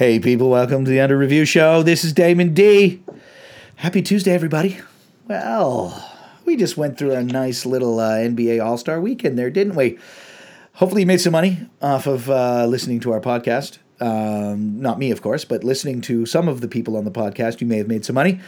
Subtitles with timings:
[0.00, 1.82] Hey, people, welcome to the Under Review Show.
[1.82, 3.02] This is Damon D.
[3.76, 4.78] Happy Tuesday, everybody.
[5.28, 9.74] Well, we just went through a nice little uh, NBA All Star weekend there, didn't
[9.74, 9.98] we?
[10.72, 13.76] Hopefully, you made some money off of uh, listening to our podcast.
[14.00, 17.60] Um, not me, of course, but listening to some of the people on the podcast,
[17.60, 18.40] you may have made some money.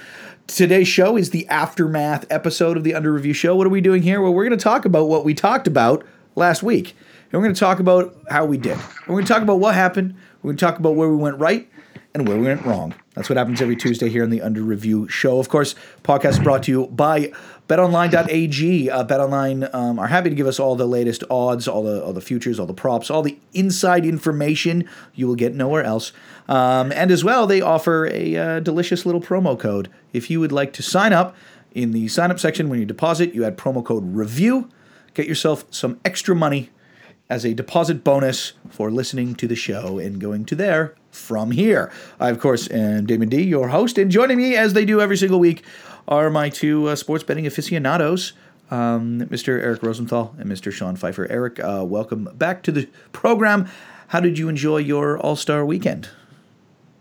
[0.46, 3.54] Today's show is the aftermath episode of the Under Review Show.
[3.56, 4.22] What are we doing here?
[4.22, 6.02] Well, we're going to talk about what we talked about
[6.34, 6.96] last week.
[7.32, 8.76] And we're going to talk about how we did.
[9.06, 10.14] We're going to talk about what happened.
[10.42, 11.66] We're going to talk about where we went right
[12.12, 12.94] and where we went wrong.
[13.14, 15.38] That's what happens every Tuesday here on the Under Review Show.
[15.38, 17.32] Of course, podcast brought to you by
[17.68, 18.90] BetOnline.ag.
[18.90, 22.12] Uh, BetOnline um, are happy to give us all the latest odds, all the all
[22.12, 26.12] the futures, all the props, all the inside information you will get nowhere else.
[26.48, 29.88] Um, and as well, they offer a uh, delicious little promo code.
[30.12, 31.34] If you would like to sign up
[31.72, 34.68] in the sign up section when you deposit, you add promo code REVIEW.
[35.14, 36.70] Get yourself some extra money
[37.32, 41.90] as a deposit bonus for listening to the show and going to there from here.
[42.20, 45.16] I, of course, am Damon D, your host, and joining me as they do every
[45.16, 45.64] single week
[46.06, 48.34] are my two uh, sports betting aficionados,
[48.70, 49.58] um, Mr.
[49.58, 50.70] Eric Rosenthal and Mr.
[50.70, 51.26] Sean Pfeiffer.
[51.30, 53.66] Eric, uh, welcome back to the program.
[54.08, 56.10] How did you enjoy your All Star weekend?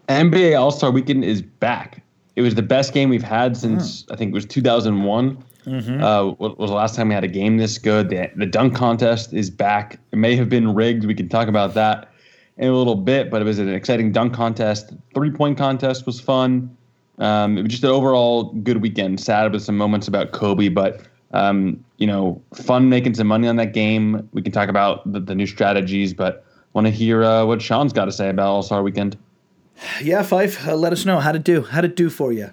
[0.08, 2.02] NBA All Star Weekend is back.
[2.38, 5.44] It was the best game we've had since I think it was 2001.
[5.66, 6.04] Mm-hmm.
[6.04, 8.10] Uh, was the last time we had a game this good?
[8.10, 10.00] The, the dunk contest is back.
[10.12, 11.06] It may have been rigged.
[11.06, 12.12] We can talk about that
[12.58, 14.94] in a little bit, but it was an exciting dunk contest.
[15.14, 16.76] Three point contest was fun.
[17.20, 19.20] Um, it was just an overall good weekend.
[19.20, 21.02] Sad with some moments about Kobe, but
[21.34, 24.28] um, you know, fun making some money on that game.
[24.34, 27.94] We can talk about the, the new strategies, but want to hear uh, what Sean's
[27.94, 29.18] got to say about All Star Weekend.
[30.02, 31.64] Yeah, Fife, uh, let us know how to do.
[31.64, 32.52] How to do for you.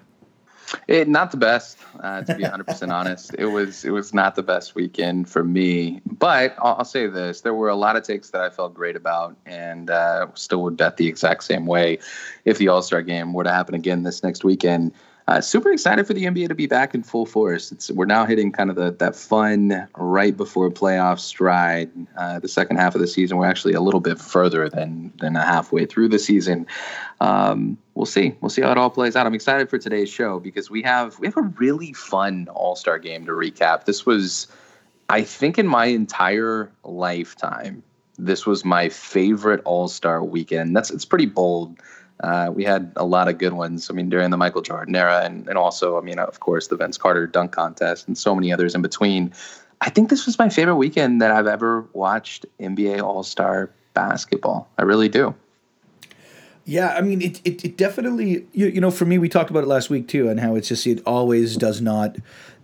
[0.86, 3.34] It not the best, uh, to be 100 percent honest.
[3.38, 6.00] It was it was not the best weekend for me.
[6.06, 8.96] But I'll, I'll, say this: there were a lot of takes that I felt great
[8.96, 11.98] about, and uh, still would bet the exact same way
[12.44, 14.92] if the All Star game were to happen again this next weekend.
[15.28, 17.70] Uh, super excited for the NBA to be back in full force.
[17.70, 21.90] It's, we're now hitting kind of the, that fun right before playoff stride.
[22.16, 25.34] Uh, the second half of the season, we're actually a little bit further than than
[25.34, 26.66] halfway through the season.
[27.20, 28.34] Um, we'll see.
[28.40, 29.26] We'll see how it all plays out.
[29.26, 32.98] I'm excited for today's show because we have we have a really fun All Star
[32.98, 33.84] game to recap.
[33.84, 34.46] This was,
[35.10, 37.82] I think, in my entire lifetime,
[38.16, 40.74] this was my favorite All Star weekend.
[40.74, 41.76] That's it's pretty bold.
[42.20, 43.90] Uh, we had a lot of good ones.
[43.90, 46.76] I mean, during the Michael Jordan era, and, and also, I mean, of course, the
[46.76, 49.32] Vince Carter dunk contest, and so many others in between.
[49.80, 54.68] I think this was my favorite weekend that I've ever watched NBA All Star basketball.
[54.78, 55.34] I really do.
[56.64, 59.62] Yeah, I mean, it, it, it definitely, you, you know, for me, we talked about
[59.62, 62.16] it last week too, and how it's just, it always does not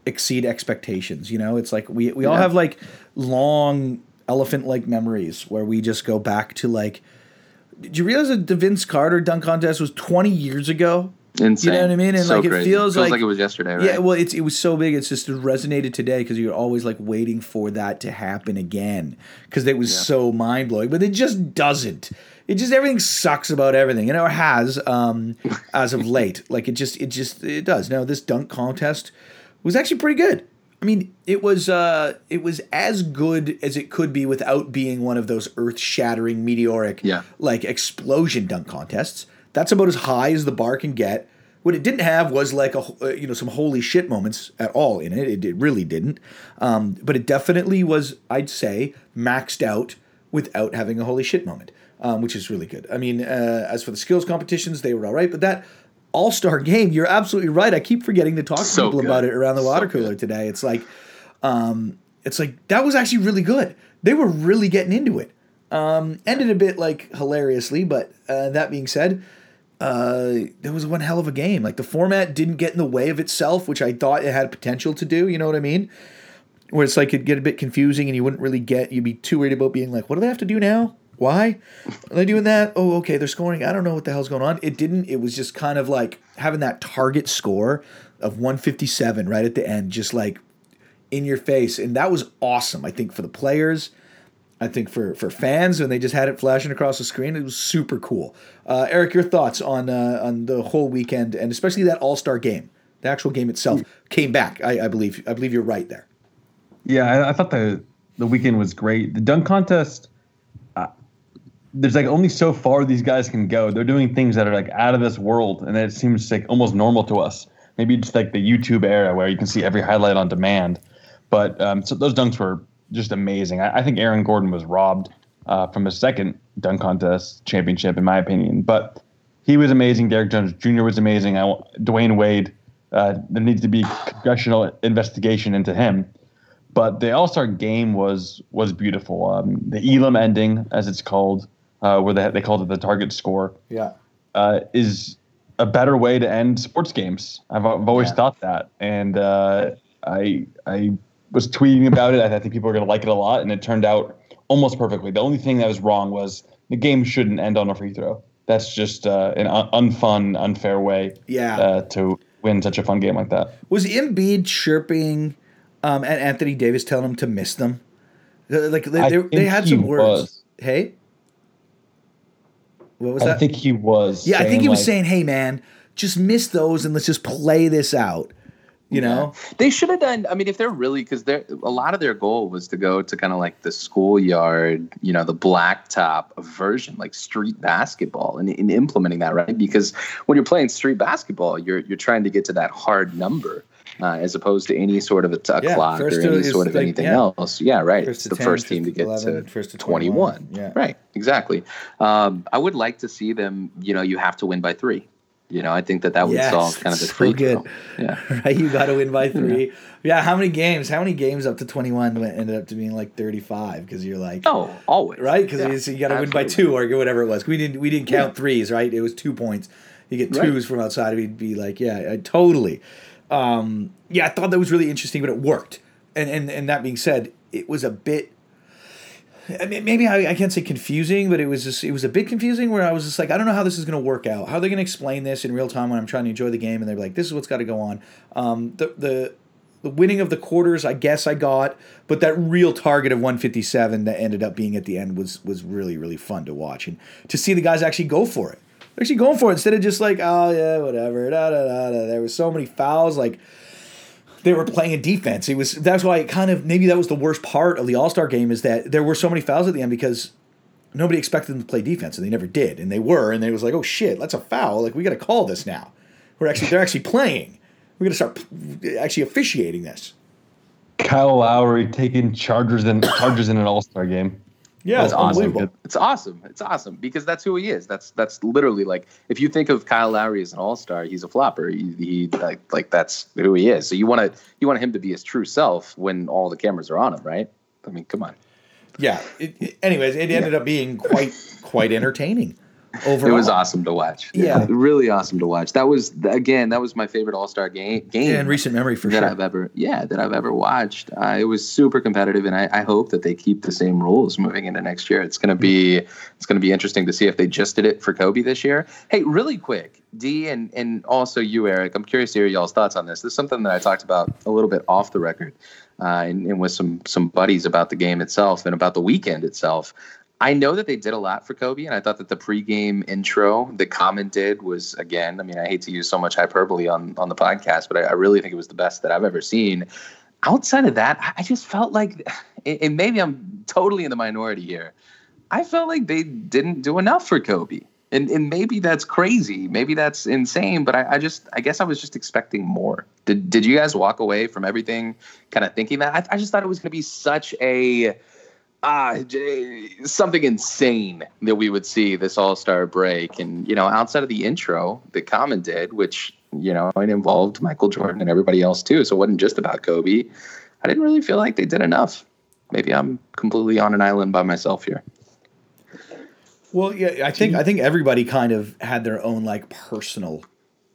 [0.04, 1.31] exceed expectations.
[1.31, 2.31] You know, it's like we, we yeah.
[2.31, 2.78] all have like
[3.15, 7.00] long elephant like memories where we just go back to like,
[7.81, 11.12] did you realize that the Vince Carter dunk contest was 20 years ago?
[11.41, 11.73] Insane.
[11.73, 12.15] You know what I mean?
[12.15, 12.71] And so like crazy.
[12.71, 13.85] it feels, feels like, like, it was yesterday, right?
[13.85, 14.95] Yeah, well, it's it was so big.
[14.95, 19.17] It's just it resonated today because you're always like waiting for that to happen again
[19.47, 20.01] because it was yeah.
[20.01, 22.13] so mind blowing, but it just doesn't.
[22.47, 24.27] It just everything sucks about everything, you know.
[24.27, 25.37] It has um,
[25.73, 26.49] as of late.
[26.49, 27.91] Like it just it just it does.
[27.91, 29.11] Now this dunk contest
[29.65, 30.47] was actually pretty good.
[30.84, 35.00] I mean, it was uh, it was as good as it could be without being
[35.00, 37.22] one of those earth-shattering, meteoric, yeah.
[37.39, 39.27] like explosion dunk contests.
[39.55, 41.27] That's about as high as the bar can get.
[41.62, 44.72] What it didn't have was like a uh, you know some holy shit moments at
[44.72, 45.27] all in it.
[45.27, 46.21] It, it really didn't.
[46.59, 49.95] Um, but it definitely was, I'd say, maxed out
[50.33, 52.87] without having a holy shit moment, um, which is really good.
[52.93, 55.65] I mean, uh, as for the skills competitions, they were all right, but that
[56.15, 57.75] all star game, you're absolutely right.
[57.75, 59.07] I keep forgetting to talk to so people good.
[59.07, 60.21] about it around the water so cooler good.
[60.21, 60.49] today.
[60.49, 60.81] It's like,
[61.43, 63.77] um, it's like that was actually really good.
[64.03, 65.33] They were really getting into it.
[65.71, 69.25] Um, ended a bit like hilariously, but uh, that being said,
[69.81, 71.65] uh, there was one hell of a game.
[71.65, 74.53] Like the format didn't get in the way of itself, which I thought it had
[74.53, 75.27] potential to do.
[75.27, 75.91] You know what I mean?
[76.71, 78.93] Where it's like it'd get a bit confusing and you wouldn't really get.
[78.93, 80.97] You'd be too worried about being like, what do they have to do now?
[81.17, 82.73] Why are they doing that?
[82.77, 83.65] Oh, okay, they're scoring.
[83.65, 84.59] I don't know what the hell's going on.
[84.63, 85.07] It didn't.
[85.07, 87.84] It was just kind of like having that target score
[88.21, 90.39] of 157 right at the end, just like
[91.11, 92.84] in your face, and that was awesome.
[92.84, 93.91] I think for the players.
[94.61, 97.43] I think for for fans when they just had it flashing across the screen, it
[97.43, 98.34] was super cool.
[98.65, 102.39] Uh, Eric, your thoughts on uh, on the whole weekend and especially that All Star
[102.39, 102.71] game,
[103.01, 104.63] the actual game itself came back.
[104.63, 106.07] I, I, believe I believe you're right there.
[106.87, 107.83] Yeah, I, I, thought the
[108.17, 109.13] the weekend was great.
[109.15, 110.09] The dunk contest,
[111.74, 113.71] there's like only so far these guys can go.
[113.71, 116.74] They're doing things that are like out of this world, and it seems like almost
[116.74, 117.48] normal to us.
[117.76, 120.78] Maybe just like the YouTube era where you can see every highlight on demand.
[121.30, 122.62] But um, so those dunks were
[122.92, 123.60] just amazing.
[123.60, 125.09] I, I think Aaron Gordon was robbed
[125.47, 128.62] uh, from his second dunk contest championship, in my opinion.
[128.62, 129.03] But
[129.42, 130.09] he was amazing.
[130.09, 130.84] Derrick Jones Jr.
[130.84, 131.36] was amazing.
[131.36, 131.42] I,
[131.80, 132.54] Dwyane Wade,
[132.92, 136.09] uh, there needs to be congressional investigation into him.
[136.72, 139.28] But the All Star game was was beautiful.
[139.28, 141.48] Um, the Elam ending, as it's called,
[141.84, 143.92] uh, where they they called it the target score, Yeah.
[144.34, 145.16] uh, is
[145.60, 147.41] a better way to end sports games.
[147.51, 148.15] I've, I've always Yeah.
[148.15, 149.71] thought that, and uh,
[150.07, 150.91] I I
[151.31, 152.21] was tweeting about it.
[152.21, 154.19] I, I think people are going to like it a lot, and it turned out
[154.48, 155.10] almost perfectly.
[155.10, 158.22] The only thing that was wrong was the game shouldn't end on a free throw.
[158.47, 161.57] That's just uh, an un- unfun, unfair way Yeah.
[161.59, 163.54] uh, to win such a fun game like that.
[163.71, 165.34] Was Embiid chirping
[165.83, 167.81] um, at Anthony Davis, telling him to miss them?
[168.51, 170.03] Like they, they, they had some words.
[170.03, 170.42] was.
[170.59, 170.92] Hey,
[172.99, 173.39] what was I that?
[173.39, 174.27] think he was.
[174.27, 175.63] yeah, I think he was like, saying, "Hey, man,
[175.95, 178.33] just miss those and let's just play this out."
[178.91, 179.33] You know?
[179.59, 180.25] They should have done.
[180.31, 183.03] I mean, if they're really because they're a lot of their goal was to go
[183.03, 188.49] to kind of like the schoolyard, you know, the blacktop version, like street basketball, and,
[188.51, 189.93] and implementing that right because
[190.27, 193.65] when you're playing street basketball, you're you're trying to get to that hard number.
[194.01, 196.83] Uh, as opposed to any sort of a Yeah, clock or any sort of like-
[196.83, 197.13] anything yeah.
[197.15, 197.61] else.
[197.61, 198.05] Yeah, right.
[198.05, 200.17] First it's the 10, first team to get 11, to first to 21.
[200.17, 200.49] 21.
[200.53, 200.73] Yeah.
[200.75, 201.63] Right, exactly.
[202.01, 205.07] Um, I would like to see them, you know, you have to win by three.
[205.51, 207.59] You know, I think that that would Yes, solve kind of the so free good.
[207.63, 208.05] throw.
[208.05, 208.19] Yeah.
[208.45, 208.57] right?
[208.59, 209.73] You got to win by three.
[210.03, 210.23] Yeah.
[210.23, 210.89] How many games?
[210.89, 213.85] How many games up to twenty-one ended up to being like thirty-five?
[213.87, 215.21] Because you're like, Oh, always.
[215.21, 215.45] right?
[215.49, 217.47] Because Yeah, you got to win by two or whatever it was.
[217.47, 218.93] We didn't we didn't count threes, right?
[218.93, 219.69] It was two points.
[220.09, 220.47] You get Right.
[220.47, 221.15] twos from outside.
[221.15, 222.81] We'd be like, yeah, I, totally.
[223.30, 225.80] Um, yeah, I thought that was really interesting, but it worked.
[226.15, 228.32] And and and that being said, it was a bit.
[229.60, 232.09] I mean, maybe I, I can't say confusing, but it was just it was a
[232.09, 232.71] bit confusing.
[232.71, 234.48] Where I was just like, I don't know how this is going to work out.
[234.48, 236.50] How are they going to explain this in real time when I'm trying to enjoy
[236.50, 236.80] the game?
[236.80, 238.00] And they're like, this is what's got to go on.
[238.36, 239.34] Um, the the
[239.82, 241.76] the winning of the quarters, I guess I got,
[242.06, 245.62] but that real target of 157 that ended up being at the end was was
[245.62, 246.98] really really fun to watch and
[247.28, 248.59] to see the guys actually go for it.
[248.99, 251.29] Actually going for it instead of just like, oh yeah, whatever.
[251.31, 252.07] Da, da, da, da.
[252.07, 253.41] There was so many fouls, like
[254.45, 255.49] they were playing defense.
[255.49, 257.97] It was that's why it kind of maybe that was the worst part of the
[257.97, 260.33] All Star game is that there were so many fouls at the end because
[260.93, 263.50] nobody expected them to play defense and they never did, and they were, and they
[263.50, 264.83] was like, oh shit, that's a foul.
[264.83, 265.93] Like we got to call this now.
[266.38, 267.59] We're actually they're actually playing.
[267.99, 268.45] We're gonna start
[269.00, 270.14] actually officiating this.
[270.99, 274.41] Kyle Lowry taking chargers and charges in an All Star game.
[274.87, 275.71] Yeah, That's it's awesome.
[275.85, 276.42] It's awesome.
[276.45, 277.87] It's awesome because that's who he is.
[277.87, 281.25] That's that's literally like if you think of Kyle Lowry as an all star, he's
[281.25, 281.69] a flopper.
[281.69, 283.88] He, he like like that's who he is.
[283.88, 286.57] So you want to you want him to be his true self when all the
[286.59, 287.49] cameras are on him, right?
[287.87, 288.35] I mean, come on.
[288.99, 289.23] Yeah.
[289.38, 292.59] It, it- anyways, it ended up being quite quite entertaining.
[293.07, 294.31] Overall, It was awesome to watch.
[294.35, 294.67] Yeah.
[294.69, 295.73] really awesome to watch.
[295.73, 298.97] That was again, that was my favorite All Star game game Yeah, in recent memory
[298.97, 299.29] for that sure.
[299.31, 301.11] I've ever yeah that I've ever watched.
[301.17, 304.38] Uh, it was super competitive, and I, I hope that they keep the same rules
[304.38, 305.23] moving into next year.
[305.23, 305.97] It's gonna be
[306.37, 308.87] it's gonna be interesting to see if they just did it for Kobe this year.
[309.11, 311.95] Hey, really quick, D and and also you, Eric.
[311.95, 313.23] I'm curious to hear y'all's thoughts on this.
[313.23, 315.52] This is something that I talked about a little bit off the record,
[316.00, 319.45] uh, and, and with some some buddies about the game itself and about the weekend
[319.45, 319.93] itself.
[320.40, 323.09] I know that they did a lot for Kobe, and I thought that the pregame
[323.09, 325.40] intro that Common did was again.
[325.40, 328.00] I mean, I hate to use so much hyperbole on on the podcast, but I,
[328.02, 329.87] I really think it was the best that I've ever seen.
[330.42, 332.28] Outside of that, I- just felt like,
[332.66, 334.92] and and maybe I'm totally in the minority here.
[335.50, 339.95] I felt like they didn't do enough for Kobe, and and maybe that's crazy, maybe
[339.95, 343.07] that's insane, but I, I just I guess I was just expecting more.
[343.25, 345.14] Did did you guys walk away from everything
[345.53, 346.12] kind of thinking that?
[346.12, 348.19] I, I just thought it was going to be such a
[348.85, 349.17] ah,
[350.05, 354.29] something insane that we would see this All Star break, and you know, outside of
[354.29, 358.83] the intro that Common did, which you know it involved Michael Jordan and everybody else
[358.83, 360.25] too, so it wasn't just about Kobe.
[360.83, 362.25] I didn't really feel like they did enough.
[362.71, 365.03] Maybe I'm completely on an island by myself here.
[366.73, 370.45] Well, yeah, I think I think everybody kind of had their own like personal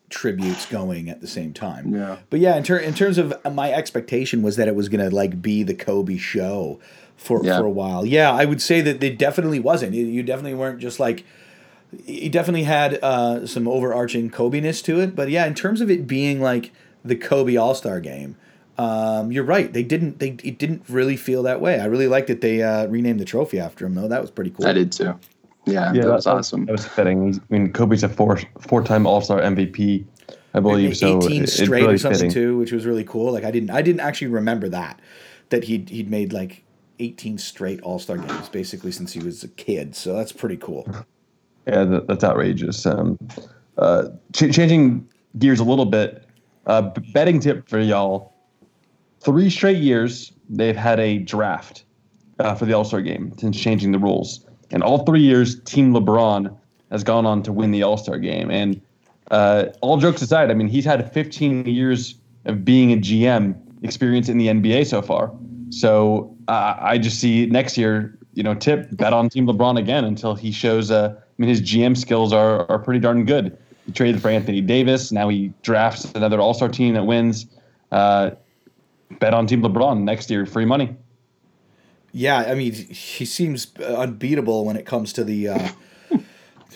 [0.10, 1.94] tributes going at the same time.
[1.94, 2.18] Yeah.
[2.30, 5.42] But yeah, in, ter- in terms of my expectation was that it was gonna like
[5.42, 6.80] be the Kobe show
[7.20, 7.60] for Yeah.
[7.60, 8.06] for a while.
[8.06, 9.94] Yeah, I would say that it definitely wasn't.
[9.94, 11.24] You, you definitely weren't just like.
[12.08, 16.06] It definitely had uh, some overarching Kobe-ness to it, but yeah, in terms of it
[16.06, 16.72] being like
[17.04, 18.36] the Kobe All Star Game,
[18.78, 19.74] um, you're right.
[19.74, 20.20] They didn't.
[20.20, 21.80] They it didn't really feel that way.
[21.80, 24.08] I really liked that they uh, renamed the trophy after him, though.
[24.08, 24.68] That was pretty cool.
[24.68, 25.16] I did too.
[25.66, 26.66] Yeah, yeah that was awesome.
[26.68, 27.36] That was fitting.
[27.36, 30.06] I mean, Kobe's a four four time All Star MVP,
[30.54, 30.96] I believe.
[30.96, 32.32] So 18 it- straight really or something fitting.
[32.32, 33.34] too, which was really cool.
[33.34, 35.00] Like I didn't I didn't actually remember that
[35.50, 36.64] that he'd he'd made like
[37.00, 39.96] 18 straight All Star games basically since he was a kid.
[39.96, 40.88] So that's pretty cool.
[41.68, 42.86] Yeah, that, that's outrageous.
[42.86, 43.18] Um,
[43.78, 46.26] uh, ch- changing gears a little bit,
[46.66, 46.82] uh,
[47.14, 48.34] betting tip for y'all:
[49.20, 51.84] three straight years they've had a draft
[52.40, 55.94] uh, for the All Star game since changing the rules, and all three years, Team
[55.94, 56.56] LeBron
[56.92, 58.50] has gone on to win the All Star game.
[58.52, 58.82] And
[59.32, 62.16] uh, all jokes aside, I mean, he's had 15 years
[62.46, 65.32] of being a GM experience in the NBA so far.
[65.70, 70.06] So uh, I just see next year, you know, tip bet on Team LeBron again
[70.06, 70.92] until he shows.
[70.92, 73.58] Uh, I mean, his GM skills are are pretty darn good.
[73.86, 75.12] He traded for Anthony Davis.
[75.12, 77.46] Now he drafts another All Star team that wins.
[77.92, 78.32] Uh,
[79.20, 80.96] bet on Team LeBron next year, free money.
[82.12, 85.70] Yeah, I mean, he seems unbeatable when it comes to the uh,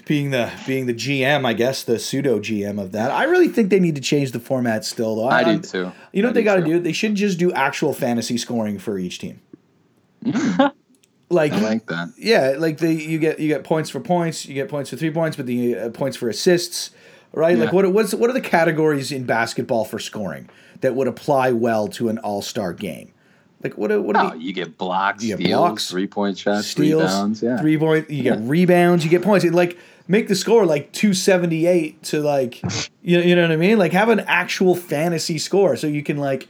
[0.01, 1.45] being the being the GM.
[1.45, 3.11] I guess the pseudo GM of that.
[3.11, 5.27] I really think they need to change the format still, though.
[5.27, 5.91] I, I do too.
[6.11, 6.79] You know I what they got to do?
[6.79, 9.41] They should just do actual fantasy scoring for each team.
[11.29, 12.13] like, I like that.
[12.17, 15.11] yeah, like they you get you get points for points, you get points for three
[15.11, 16.91] points, but the uh, points for assists,
[17.31, 17.57] right?
[17.57, 20.49] Like what what's what are the categories in basketball for scoring
[20.81, 23.12] that would apply well to an All Star game?
[23.63, 26.37] Like what are- what are the, you get blocks, You get steals, blocks, three point
[26.37, 27.41] shots, steals, rebounds.
[27.41, 27.59] Yeah.
[27.61, 29.45] three point, you get rebounds, you get points.
[29.45, 29.77] It, like
[30.07, 32.61] make the score like two seventy eight to like
[33.01, 33.77] you you know what I mean?
[33.79, 36.47] Like have an actual fantasy score so you can like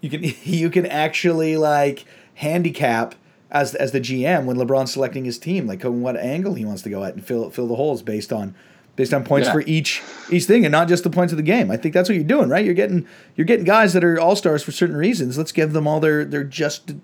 [0.00, 2.04] you can you can actually like
[2.34, 3.14] handicap
[3.50, 6.90] as as the GM when LeBron's selecting his team, like what angle he wants to
[6.90, 8.54] go at and fill fill the holes based on
[8.96, 9.52] based on points Yeah.
[9.52, 11.70] for each each thing and not just the points of the game.
[11.70, 12.64] I think that's what you're doing, right?
[12.64, 15.38] You're getting you're getting guys that are all stars for certain reasons.
[15.38, 16.94] Let's give them all their their just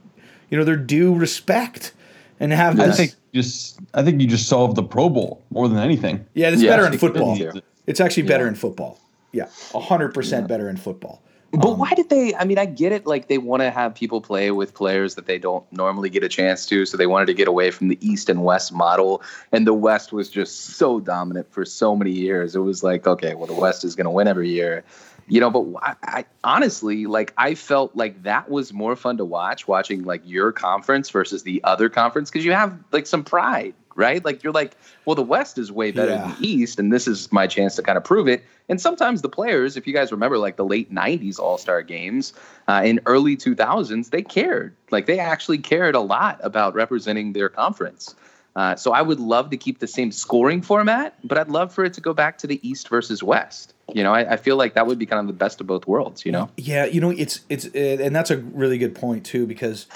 [0.51, 1.93] you know their due respect
[2.41, 2.97] and have I this.
[2.97, 6.25] think just I think you just solved the Pro Bowl more than anything.
[6.35, 7.35] yeah, it's Yeah, better in football.
[7.37, 7.63] it is.
[7.87, 8.51] It's actually better Yeah.
[8.51, 8.99] in football.
[9.33, 11.23] Yeah, hundred percent better in football.
[11.53, 12.35] But um, why did they?
[12.35, 13.07] I mean, I get it.
[13.07, 16.29] Like they want to have people play with players that they don't normally get a
[16.29, 19.23] chance to, so they wanted to get away from the East and West model.
[19.53, 22.57] And the West was just so dominant for so many years.
[22.57, 24.83] It was like, okay, well, the West is going to win every year,
[25.29, 25.51] you know.
[25.51, 30.05] But I, I honestly, like, I felt like that was more fun to watch, watching
[30.05, 34.25] like your conference versus the other conference, because you have like some pride, right?
[34.25, 36.23] Like you're like, well, the West is way better Yeah.
[36.29, 38.45] than the East, and this is my chance to kind of prove it.
[38.69, 42.33] And sometimes the players, if you guys remember, like the late '90s All Star games
[42.69, 44.75] uh, in early 2000s, they cared.
[44.91, 48.15] Like they actually cared a lot about representing their conference.
[48.55, 51.85] Uh, so I would love to keep the same scoring format, but I'd love for
[51.87, 53.73] it to go back to the East versus West.
[53.95, 55.87] You know, I, I feel like that would be kind of the best of both
[55.87, 56.27] worlds.
[56.27, 59.47] You know, Yeah, you know, it's it's uh, and that's a really good point too
[59.47, 59.87] because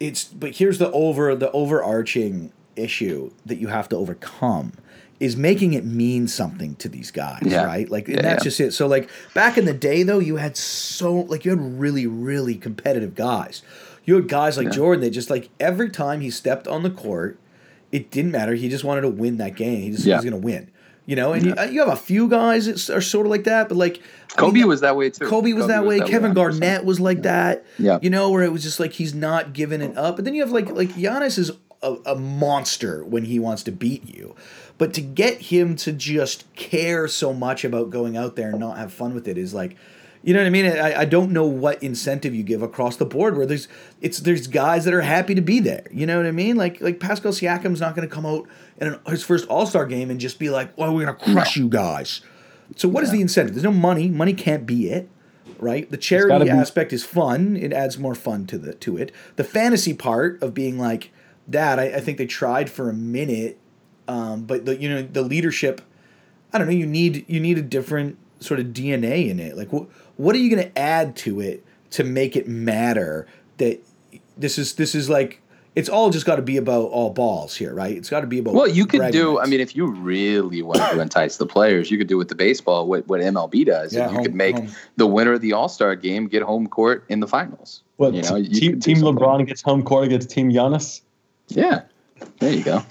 [0.00, 4.72] it's but here's the over the overarching issue that you have to overcome
[5.18, 7.64] is making it mean something to these guys, Yeah.
[7.64, 7.90] right?
[7.90, 8.48] Like Yeah, that's yeah.
[8.48, 8.72] just it.
[8.72, 12.54] So like back in the day though, you had so like you had really really
[12.54, 13.62] competitive guys.
[14.06, 14.70] You had guys like.
[14.72, 17.38] Jordan that just like every time he stepped on the court,
[17.92, 18.54] it didn't matter.
[18.54, 19.82] He just wanted to win that game.
[19.82, 20.70] He just was going to win.
[21.06, 23.44] You know, and you, uh, you have a few guys that are sort of like
[23.44, 24.00] that, but like
[24.32, 25.26] I Kobe mean, was that way too.
[25.28, 25.98] Kobe was that way.
[26.00, 26.34] Kevin 100%.
[26.34, 27.64] Garnett was like that.
[27.78, 27.98] Yeah.
[28.00, 30.16] You know, where it was just like he's not giving it up.
[30.16, 31.50] But then you have like like Giannis is
[31.82, 34.34] a, a monster when he wants to beat you.
[34.78, 38.78] But to get him to just care so much about going out there and not
[38.78, 39.76] have fun with it is like
[40.22, 40.66] you know what I mean?
[40.66, 43.68] I, I don't know what incentive you give across the board where there's
[44.02, 45.86] it's there's guys that are happy to be there.
[45.90, 46.56] You know what I mean?
[46.56, 48.46] Like like Pascal Siakam's not gonna come out
[48.78, 51.56] in an, his first all star game and just be like, Well, we're gonna crush
[51.56, 52.20] you guys.
[52.76, 53.54] So what is the incentive?
[53.54, 54.08] There's no money.
[54.08, 55.08] Money can't be it,
[55.58, 55.90] right?
[55.90, 57.56] The charity be- aspect is fun.
[57.56, 59.12] It adds more fun to the to it.
[59.36, 61.12] The fantasy part of being like
[61.50, 63.58] that, I, I think they tried for a minute,
[64.08, 65.82] um, but the you know the leadership.
[66.52, 66.72] I don't know.
[66.72, 69.56] You need you need a different sort of DNA in it.
[69.56, 73.26] Like what what are you going to add to it to make it matter
[73.58, 73.80] that
[74.36, 75.40] this is this is like
[75.76, 77.96] it's all just got to be about all balls here, right?
[77.96, 79.38] It's got to be about Well, you could do.
[79.38, 82.34] I mean, if you really want to entice the players, you could do with the
[82.34, 83.94] baseball what, what MLB does.
[83.94, 84.68] Yeah, and you home- could make home.
[84.96, 87.82] the winner of the All Star game get home court in the finals.
[87.98, 88.96] What you know, you team, team.
[88.98, 91.02] LeBron gets home court against Team Giannis?
[91.50, 91.82] Yeah,
[92.38, 92.82] there you go.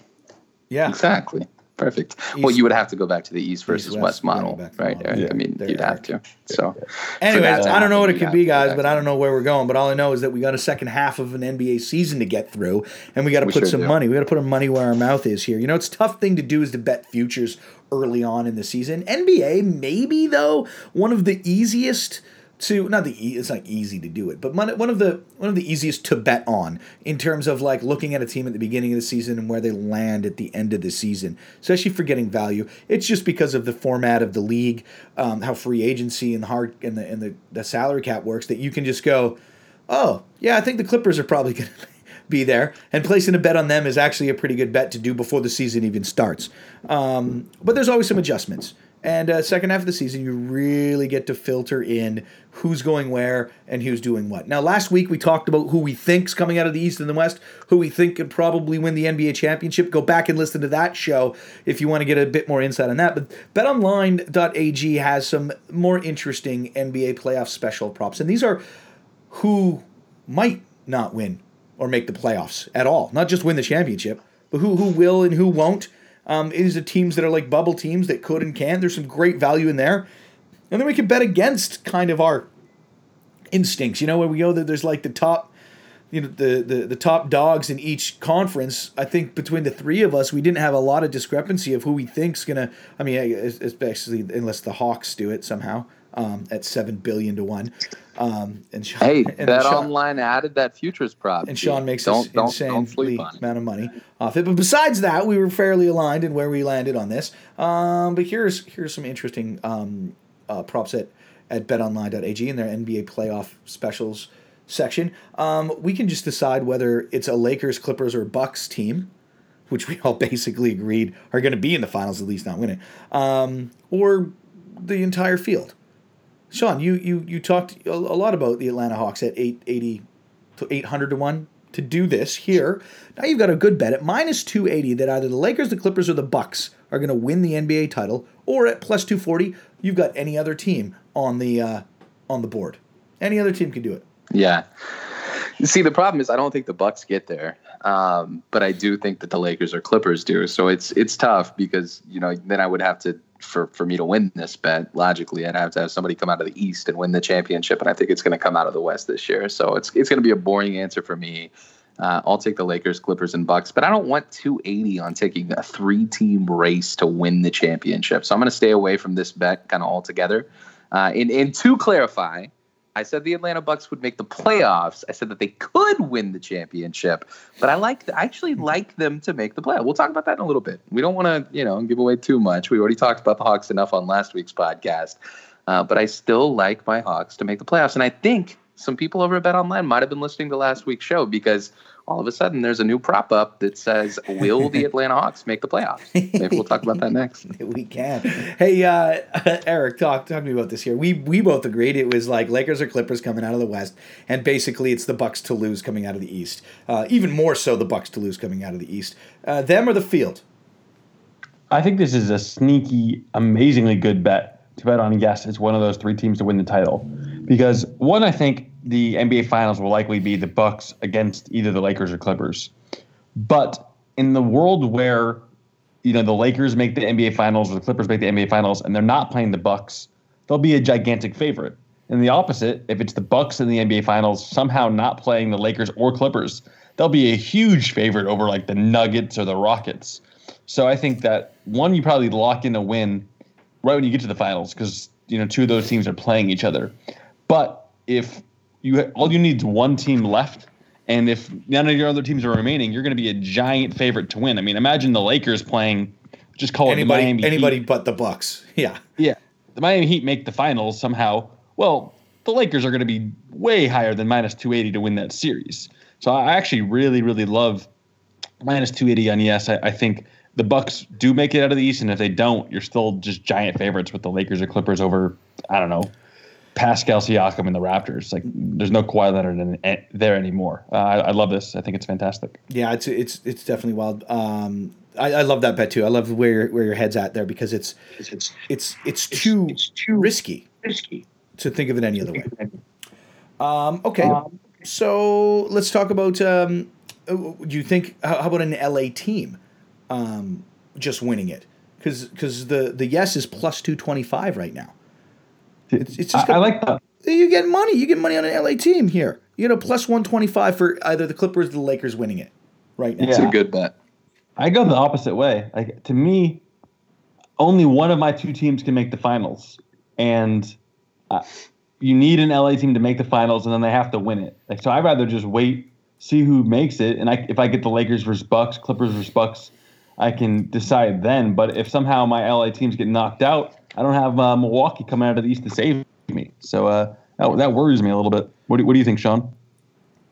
[0.69, 1.47] yeah, Exactly.
[1.77, 2.17] Perfect.
[2.35, 4.57] East- well, you would have to go back to the East versus West, West, model,
[4.57, 5.01] right, back model.
[5.07, 5.19] Eric?
[5.19, 5.27] Yeah.
[5.31, 6.21] I mean, There you'd you have to.
[6.47, 6.75] So,
[7.21, 9.31] Anyways, that I don't know what it could be, guys, but I don't know where
[9.31, 9.65] we're going.
[9.65, 12.19] But all I know is that we got a second half of an NBA season
[12.19, 12.83] to get through,
[13.15, 13.87] and we got to put sure some do.
[13.87, 14.09] money.
[14.09, 15.57] We got to put our money where our mouth is here.
[15.57, 17.55] You know, it's a tough thing to do is to bet futures
[17.93, 19.03] early on in the season.
[19.03, 22.19] NBA, maybe though, one of the easiest
[22.59, 25.47] to not the it's not easy to do it, but one, one of the one
[25.47, 28.53] of the easiest to bet on in terms of like looking at a team at
[28.53, 31.37] the beginning of the season and where they land at the end of the season,
[31.61, 32.67] especially for getting value.
[32.89, 34.83] It's just because of the format of the league,
[35.15, 38.47] um, how free agency and the hard and the and the, the salary cap works
[38.47, 39.37] that you can just go,
[39.87, 41.87] oh yeah, I think the Clippers are probably going to
[42.27, 44.99] be there, and placing a bet on them is actually a pretty good bet to
[44.99, 46.49] do before the season even starts.
[46.89, 51.07] Um, but there's always some adjustments, And uh, second half of the season, you really
[51.07, 54.47] get to filter in who's going where and who's doing what.
[54.47, 57.07] Now, last week we talked about who we think's coming out of the East and
[57.09, 59.89] the West, who we think could probably win the NBA championship.
[59.89, 61.33] Go back and listen to that show
[61.65, 63.15] if you want to get a bit more insight on that.
[63.15, 68.61] But BetOnline.ag has some more interesting NBA playoff special props, and these are
[69.29, 69.83] who
[70.27, 71.39] might not win
[71.77, 75.23] or make the playoffs at all, not just win the championship, but who who will
[75.23, 75.87] and who won't
[76.29, 78.79] um, is the teams that are like bubble teams that could and can.
[78.79, 80.07] There's some great value in there.
[80.71, 82.47] And then we can bet against kind of our
[83.51, 83.99] instincts.
[83.99, 85.51] You know, where we go that there's like the top,
[86.11, 88.91] you know, the, the the top dogs in each conference.
[88.95, 91.83] I think between the three of us, we didn't have a lot of discrepancy of
[91.83, 92.71] who we think's gonna.
[92.99, 97.73] I mean, especially unless the Hawks do it somehow um, at seven billion to one.
[98.17, 101.47] Um, and Sean, hey, and that Sean, online added that futures prop.
[101.47, 103.89] And Sean makes don't, us don't, insanely don't amount of money
[104.19, 104.45] off it.
[104.45, 107.31] But besides that, we were fairly aligned in where we landed on this.
[107.57, 110.15] Um, but here's here's some interesting um,
[110.49, 111.07] uh, props at
[111.49, 114.27] at BetOnline.ag in their NBA playoff specials
[114.67, 115.11] section.
[115.35, 119.09] Um, we can just decide whether it's a Lakers, Clippers, or Bucks team
[119.69, 122.57] which we all basically agreed are going to be in the finals, at least not
[122.57, 124.31] winning, um, or
[124.79, 125.73] the entire field.
[126.49, 130.01] Sean, you you you talked a, lot about the Atlanta Hawks at 880
[130.57, 132.81] to 800 to 1 to do this here.
[133.17, 136.09] Now you've got a good bet at minus 280 that either the Lakers, the Clippers
[136.09, 139.95] or the Bucks are going to win the NBA title or at plus 240 you've
[139.95, 141.81] got any other team on the uh,
[142.29, 142.77] on the board.
[143.21, 144.05] Any other team can do it.
[144.31, 144.63] Yeah.
[145.63, 148.97] See, the problem is I don't think the Bucks get there, um, but I do
[148.97, 150.47] think that the Lakers or Clippers do.
[150.47, 153.97] So it's it's tough because you know then I would have to for for me
[153.97, 156.89] to win this bet, logically, I'd have to have somebody come out of the East
[156.89, 159.07] and win the championship, and I think it's going to come out of the West
[159.07, 159.49] this year.
[159.49, 161.51] So it's it's going to be a boring answer for me.
[161.97, 165.51] Uh, I'll take the Lakers, Clippers, and Bucks, but I don't want 280 on taking
[165.51, 168.23] a three-team race to win the championship.
[168.23, 170.49] So I'm going to stay away from this bet kind of altogether.
[170.93, 172.45] Uh, and, and to clarify,
[172.95, 175.03] I said the Atlanta Bucks would make the playoffs.
[175.07, 177.29] I said that they could win the championship,
[177.59, 179.85] but I like I actually like them to make the playoff.
[179.85, 180.81] We'll talk about that in a little bit.
[180.89, 182.69] We don't want to, you know, give away too much.
[182.69, 185.17] We already talked about the Hawks enough on last week's podcast,
[185.67, 188.95] uh, but I still like my Hawks to make the playoffs, and I think some
[188.95, 191.71] people over at Bet Online might have been listening to last week's show because
[192.09, 195.45] all of a sudden there's a new prop up that says, "Will the Atlanta Hawks
[195.45, 197.45] make the playoffs?" Maybe we'll talk about that next.
[197.59, 198.21] we can.
[198.57, 199.21] Hey, uh,
[199.67, 200.97] Eric, talk talk to me about this here.
[200.97, 203.95] We we both agreed it was like Lakers or Clippers coming out of the West,
[204.27, 206.63] and basically it's the Bucks to lose coming out of the East.
[206.87, 209.15] Uh, even more so, the Bucks to lose coming out of the East.
[209.45, 210.41] Uh, them or the field.
[211.71, 215.19] I think this is a sneaky, amazingly good bet to bet on.
[215.19, 216.99] Yes, it's one of those three teams to win the title,
[217.45, 221.81] because one, I think the NBA Finals will likely be the Bucks against either the
[221.81, 222.69] Lakers or Clippers.
[223.35, 225.37] But in the world where
[226.03, 228.81] you know the Lakers make the NBA Finals or the Clippers make the NBA Finals
[228.81, 230.07] and they're not playing the Bucks,
[230.47, 231.77] they'll be a gigantic favorite.
[232.09, 235.57] And the opposite, if it's the Bucks in the NBA Finals somehow not playing the
[235.57, 236.63] Lakers or Clippers,
[236.95, 240.21] they'll be a huge favorite over like the Nuggets or the Rockets.
[240.65, 243.27] So I think that one, you probably lock in a win
[243.83, 246.13] right when you get to the finals because you know two of those teams are
[246.13, 246.91] playing each other.
[247.47, 248.41] But if
[248.81, 250.67] you all you need is one team left.
[251.07, 253.95] And if none of your other teams are remaining, you're going to be a giant
[253.95, 254.59] favorite to win.
[254.59, 256.13] I mean, imagine the Lakers playing,
[256.55, 257.87] just call anybody, it Miami anybody Heat.
[257.87, 258.65] but the Bucks.
[258.75, 259.33] Yeah, yeah.
[259.75, 261.49] The Miami Heat make the finals somehow.
[261.77, 262.13] Well,
[262.43, 265.89] the Lakers are going to be way higher than minus 280 to win that series.
[266.19, 267.87] So I actually really, really love
[268.63, 269.67] minus 280 on yes.
[269.67, 272.29] I, I think the Bucks do make it out of the East, and if they
[272.29, 275.35] don't, you're still just giant favorites with the Lakers or Clippers over.
[275.69, 276.03] I don't know
[276.79, 278.31] Pascal Siakam and the Raptors.
[278.31, 280.85] Like, there's no Kawhi Leonard in, there anymore.
[280.93, 281.75] Uh, I, I, love this.
[281.75, 282.57] I think it's fantastic.
[282.69, 284.23] Yeah, it's it's it's definitely wild.
[284.29, 286.05] Um, I, I, love that bet too.
[286.05, 289.27] I love where your, where your head's at there because it's it's it's it's, it's
[289.27, 291.25] too it's too risky risky
[291.57, 292.45] to think of it any other way.
[293.59, 296.39] Um, okay, um, so let's talk about.
[296.39, 296.89] Um,
[297.27, 299.57] do you think how, about an LA team
[300.09, 300.63] um,
[300.97, 301.65] just winning it?
[301.97, 304.93] Because because the the yes is plus two twenty five right now.
[305.91, 307.01] It's, it's just I, I like that.
[307.25, 307.97] You get money.
[307.97, 309.39] You get money on an LA team here.
[309.55, 312.39] You get a plus one twenty five for either the Clippers or the Lakers winning
[312.39, 312.51] it.
[312.97, 313.97] Right now, it's a good bet.
[314.57, 315.69] I go the opposite way.
[315.73, 316.61] Like to me,
[317.57, 319.79] only one of my two teams can make the finals,
[320.17, 320.75] and
[321.31, 321.43] uh,
[321.99, 324.39] you need an LA team to make the finals, and then they have to win
[324.39, 324.57] it.
[324.69, 327.83] Like so, I'd rather just wait, see who makes it, and I, if I get
[327.83, 329.71] the Lakers versus Bucks, Clippers versus Bucks,
[330.19, 331.55] I can decide then.
[331.55, 335.27] But if somehow my LA teams get knocked out, I don't have uh, Milwaukee coming
[335.27, 336.51] out of the East to save me.
[336.59, 338.49] So uh, that, that worries me a little bit.
[338.67, 339.53] What do, what do you think, Sean?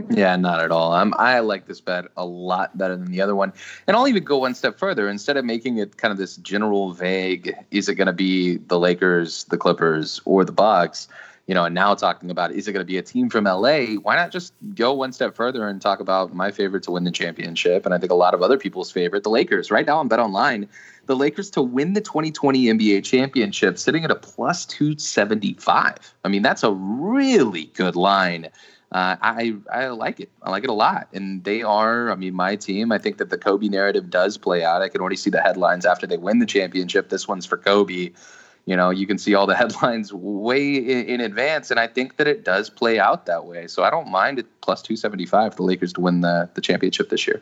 [0.09, 0.93] Yeah, not at all.
[0.93, 3.51] I'm, I like this bet a lot better than the other one.
[3.87, 5.09] And I'll even go one step further.
[5.09, 8.79] Instead of making it kind of this general vague, is it going to be the
[8.79, 11.07] Lakers, the Clippers, or the Bucks?
[11.47, 13.95] You know, and now talking about is it going to be a team from LA?
[13.95, 17.11] Why not just go one step further and talk about my favorite to win the
[17.11, 17.85] championship?
[17.85, 19.71] And I think a lot of other people's favorite, the Lakers.
[19.71, 20.67] Right now on Bet Online,
[21.05, 26.15] the Lakers to win the 2020 NBA championship, sitting at a plus 275.
[26.25, 28.49] I mean, that's a really good line
[28.91, 30.29] uh, I I like it.
[30.41, 32.09] I like it a lot, and they are.
[32.09, 32.91] I mean, my team.
[32.93, 34.81] I think that the Kobe narrative does play out.
[34.81, 37.09] I can already see the headlines after they win the championship.
[37.09, 38.11] This one's for Kobe.
[38.67, 42.17] You know, you can see all the headlines way in, in advance, and I think
[42.17, 43.65] that it does play out that way.
[43.65, 46.49] So I don't mind it plus two seventy five for the Lakers to win the
[46.53, 47.41] the championship this year.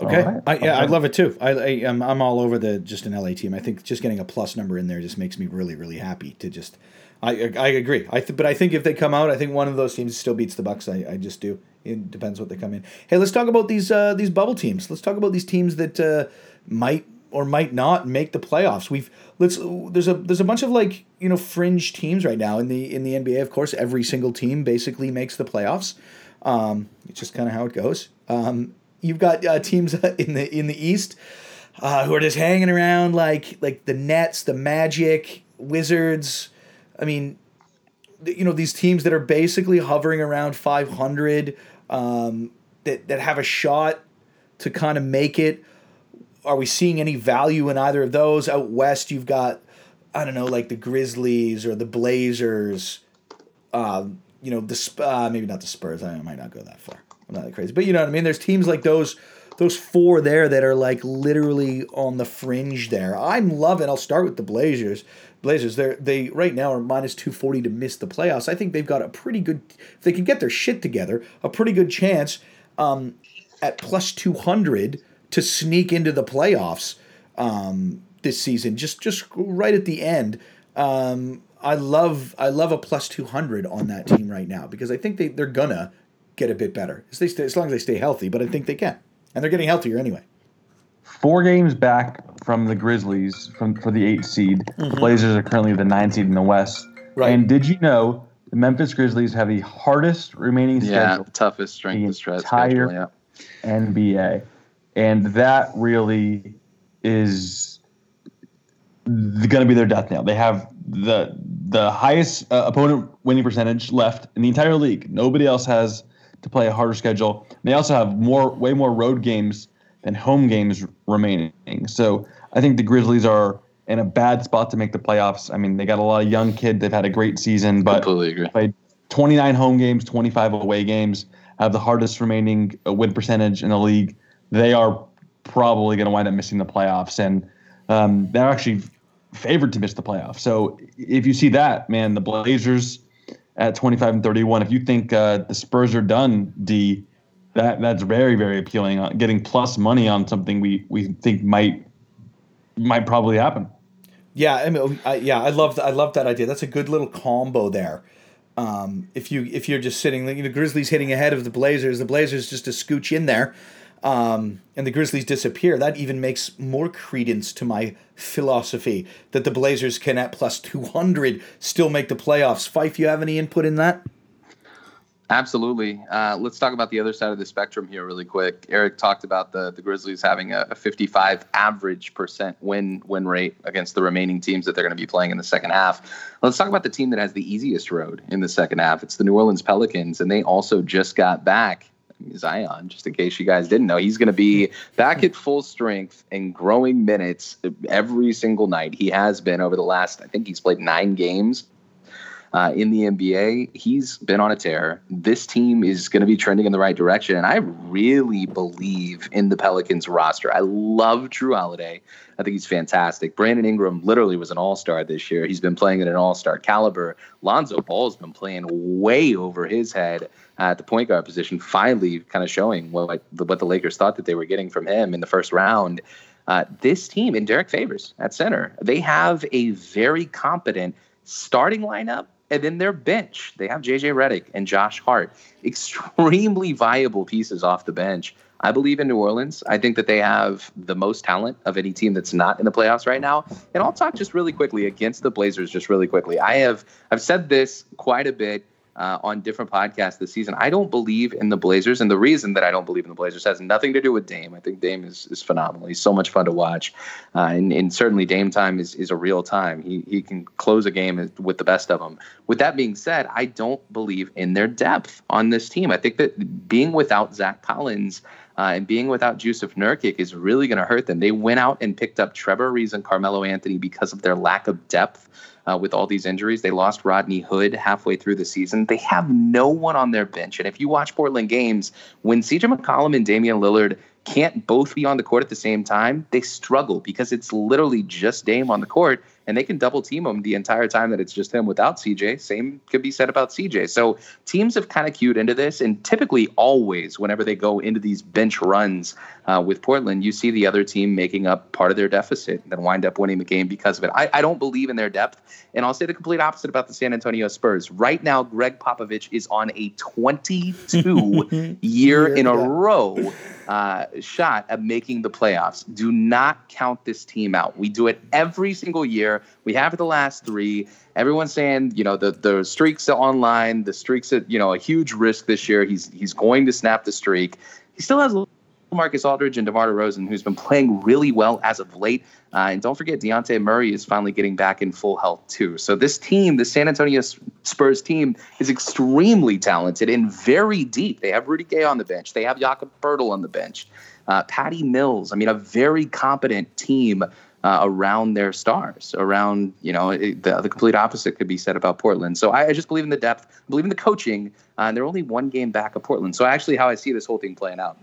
[0.00, 0.42] Okay, right.
[0.46, 1.36] I, yeah, I love it too.
[1.40, 3.52] I, I am I'm all over the just an LA team.
[3.52, 6.32] I think just getting a plus number in there just makes me really really happy
[6.38, 6.76] to just
[7.22, 8.06] I I agree.
[8.10, 10.16] I th- but I think if they come out, I think one of those teams
[10.16, 10.88] still beats the Bucks.
[10.88, 11.58] I, I just do.
[11.84, 12.84] It depends what they come in.
[13.08, 14.90] Hey, let's talk about these uh, these bubble teams.
[14.90, 16.26] Let's talk about these teams that uh,
[16.68, 18.90] might or might not make the playoffs.
[18.90, 22.58] We've let's there's a there's a bunch of like you know fringe teams right now
[22.58, 23.40] in the in the NBA.
[23.40, 25.94] Of course, every single team basically makes the playoffs.
[26.42, 28.08] Um, it's just kind of how it goes.
[28.28, 31.16] Um, you've got uh, teams in the in the East
[31.80, 36.50] uh, who are just hanging around like like the Nets, the Magic, Wizards.
[36.98, 37.38] I mean,
[38.24, 41.56] you know, these teams that are basically hovering around 500
[41.90, 42.50] um,
[42.84, 44.00] that, that have a shot
[44.58, 45.64] to kind of make it.
[46.44, 48.48] Are we seeing any value in either of those?
[48.48, 49.60] Out west, you've got,
[50.14, 53.00] I don't know, like the Grizzlies or the Blazers.
[53.72, 56.02] Um, you know, the uh, maybe not the Spurs.
[56.02, 57.02] I might not go that far.
[57.28, 58.24] I'm not that crazy, but you know what I mean.
[58.24, 59.16] There's teams like those,
[59.58, 63.16] those four there that are like literally on the fringe there.
[63.18, 63.88] I'm loving.
[63.88, 65.04] I'll start with the Blazers.
[65.42, 68.48] Blazers, they they right now are minus 240 to miss the playoffs.
[68.48, 71.48] I think they've got a pretty good, if they can get their shit together, a
[71.48, 72.38] pretty good chance
[72.76, 73.16] um,
[73.60, 76.96] at plus 200 to sneak into the playoffs
[77.36, 78.76] um, this season.
[78.76, 80.38] Just just right at the end.
[80.76, 84.96] Um, I love I love a plus 200 on that team right now because I
[84.96, 85.92] think they, they're gonna
[86.36, 88.46] get a bit better as, they stay, as long as they stay healthy, but I
[88.46, 88.98] think they can.
[89.34, 90.22] And they're getting healthier anyway
[91.08, 94.58] four games back from the Grizzlies from for the eight seed.
[94.58, 94.90] Mm-hmm.
[94.90, 96.86] The Blazers are currently the nine seed in the West.
[97.14, 97.32] Right.
[97.32, 101.24] And did you know the Memphis Grizzlies have the hardest remaining yeah, schedule?
[101.32, 103.06] toughest strength of stretch entire schedule, yeah.
[103.64, 104.42] NBA,
[104.98, 106.54] and that really
[107.04, 107.78] is
[109.14, 110.24] going to be their death nail.
[110.24, 115.08] They have the the highest uh, opponent winning percentage left in the entire league.
[115.10, 116.02] Nobody else has
[116.42, 117.46] to play a harder schedule.
[117.62, 119.68] They also have more way more road games
[120.02, 121.86] than home games remaining.
[121.86, 125.52] So I think the Grizzlies are in a bad spot to make the playoffs.
[125.52, 126.80] I mean, they got a lot of young kids.
[126.80, 128.48] They've had a great season, but Completely agree.
[128.48, 128.74] played
[129.10, 131.26] 29 home games, 25 away games,
[131.60, 134.16] have the hardest remaining uh, win percentage in the league.
[134.50, 135.04] They are
[135.44, 137.48] probably going to wind up missing the playoffs, and
[137.88, 138.82] um, they're actually
[139.34, 140.38] favored to miss the playoffs.
[140.38, 143.00] So if you see that, man, the Blazers
[143.58, 144.62] at 25 and 31.
[144.62, 147.04] If you think uh, the Spurs are done, D,
[147.54, 148.98] that that's very very appealing.
[148.98, 151.84] Uh, getting plus money on something we we think might
[152.76, 153.68] might probably happen.
[154.34, 156.46] Yeah, I mean, I, yeah, I love I love that idea.
[156.46, 158.04] That's a good little combo there.
[158.56, 161.98] Um, if you if you're just sitting, you know, Grizzlies hitting ahead of the Blazers,
[161.98, 163.54] the Blazers just to scooch in there,
[164.02, 165.78] um, and the Grizzlies disappear.
[165.78, 170.82] That even makes more credence to my philosophy that the Blazers can at plus two
[170.82, 172.68] hundred still make the playoffs.
[172.68, 174.02] Fife, you have any input in that?
[175.30, 176.02] Absolutely.
[176.10, 178.64] Uh, let's talk about the other side of the spectrum here, really quick.
[178.70, 183.54] Eric talked about the the Grizzlies having a, a 55 average percent win win rate
[183.64, 186.00] against the remaining teams that they're going to be playing in the second half.
[186.42, 189.02] Let's talk about the team that has the easiest road in the second half.
[189.02, 191.90] It's the New Orleans Pelicans, and they also just got back
[192.36, 195.62] Zion, just in case you guys didn't know, he's going to be back at full
[195.62, 197.56] strength and growing minutes
[197.88, 198.94] every single night.
[198.94, 201.64] He has been over the last, I think he's played nine games
[202.52, 203.76] uh, in the NBA.
[203.76, 205.00] He's been on a tear.
[205.10, 207.36] This team is going to be trending in the right direction.
[207.36, 210.52] And I really believe in the Pelicans roster.
[210.54, 212.00] I love Jrue Holiday.
[212.38, 213.34] I think he's fantastic.
[213.34, 215.44] Brandon Ingram literally was an all star this year.
[215.44, 217.16] He's been playing at an all star caliber.
[217.42, 222.44] Lonzo Ball's been playing way over his head at the point guard position, finally kind
[222.44, 225.26] of showing what, what the Lakers thought that they were getting from him in the
[225.26, 226.00] first round.
[226.46, 232.26] Uh, this team and Derrick Favors at center, they have a very competent starting lineup
[232.50, 235.32] and then their bench, they have JJ Redick and Josh Hart,
[235.64, 238.34] extremely viable pieces off the bench.
[238.60, 239.62] I believe in New Orleans.
[239.68, 242.72] I think that they have the most talent of any team that's not in the
[242.72, 243.44] playoffs right now.
[243.72, 246.40] And I'll talk just really quickly against the Blazers, just really quickly.
[246.40, 248.64] I have I've said this quite a bit.
[248.98, 250.54] Uh, on different podcasts this season.
[250.58, 253.14] I don't believe in the Blazers, and the reason that I don't believe in the
[253.14, 254.54] Blazers has nothing to do with Dame.
[254.54, 255.86] I think Dame is, is phenomenal.
[255.86, 256.92] He's so much fun to watch,
[257.34, 259.82] uh, and, and certainly Dame time is, is a real time.
[259.82, 262.18] He he can close a game with the best of them.
[262.46, 265.90] With that being said, I don't believe in their depth on this team.
[265.90, 268.22] I think that being without Zach Collins.
[268.58, 271.20] Uh, and being without Joseph Nurkic is really going to hurt them.
[271.20, 274.66] They went out and picked up Trevor Ariza and Carmelo Anthony because of their lack
[274.66, 275.28] of depth
[275.68, 276.62] uh, with all these injuries.
[276.62, 278.86] They lost Rodney Hood halfway through the season.
[278.86, 280.58] They have no one on their bench.
[280.58, 281.92] And if you watch Portland games,
[282.22, 285.84] when CJ McCollum and Damian Lillard can't both be on the court at the same
[285.84, 290.02] time, they struggle because it's literally just Dame on the court and they can double
[290.02, 292.38] team him the entire time that it's just him without CJ.
[292.38, 293.88] Same could be said about CJ.
[293.88, 297.98] So teams have kind of cued into this, and typically, always, whenever they go into
[297.98, 301.96] these bench runs uh, with Portland, you see the other team making up part of
[301.96, 304.10] their deficit and then wind up winning the game because of it.
[304.14, 305.40] I, I don't believe in their depth,
[305.72, 307.90] and I'll say the complete opposite about the San Antonio Spurs.
[307.90, 313.32] Right now, Gregg Popovich is on a 22 year in a row
[313.68, 315.84] uh, shot at making the playoffs.
[315.94, 317.78] Do not count this team out.
[317.78, 319.37] We do it every single year.
[319.64, 320.88] We have the last three.
[321.16, 323.84] Everyone's saying, you know, the the streaks online.
[323.84, 325.84] The streaks at you know a huge risk this year.
[325.84, 327.56] He's he's going to snap the streak.
[327.94, 328.34] He still has
[328.92, 332.24] Marcus Aldridge and DeMar DeRozan, who's been playing really well as of late.
[332.52, 335.76] Uh, and don't forget, Dejounte Murray is finally getting back in full health, too.
[335.76, 337.20] So this team, the San Antonio
[337.62, 341.20] Spurs team, is extremely talented and very deep.
[341.20, 342.32] They have Rudy Gay on the bench.
[342.32, 343.86] They have Jakob Poeltl on the bench.
[344.26, 345.32] Uh, Patty Mills.
[345.32, 347.24] I mean, a very competent team
[347.64, 351.76] uh, around their stars, around, you know, it, the, the complete opposite could be said
[351.76, 352.38] about Portland.
[352.38, 355.04] So I, I just believe in the depth, believe in the coaching, uh, and they're
[355.04, 356.36] only one game back of Portland.
[356.36, 357.98] So actually, how I see this whole thing playing out.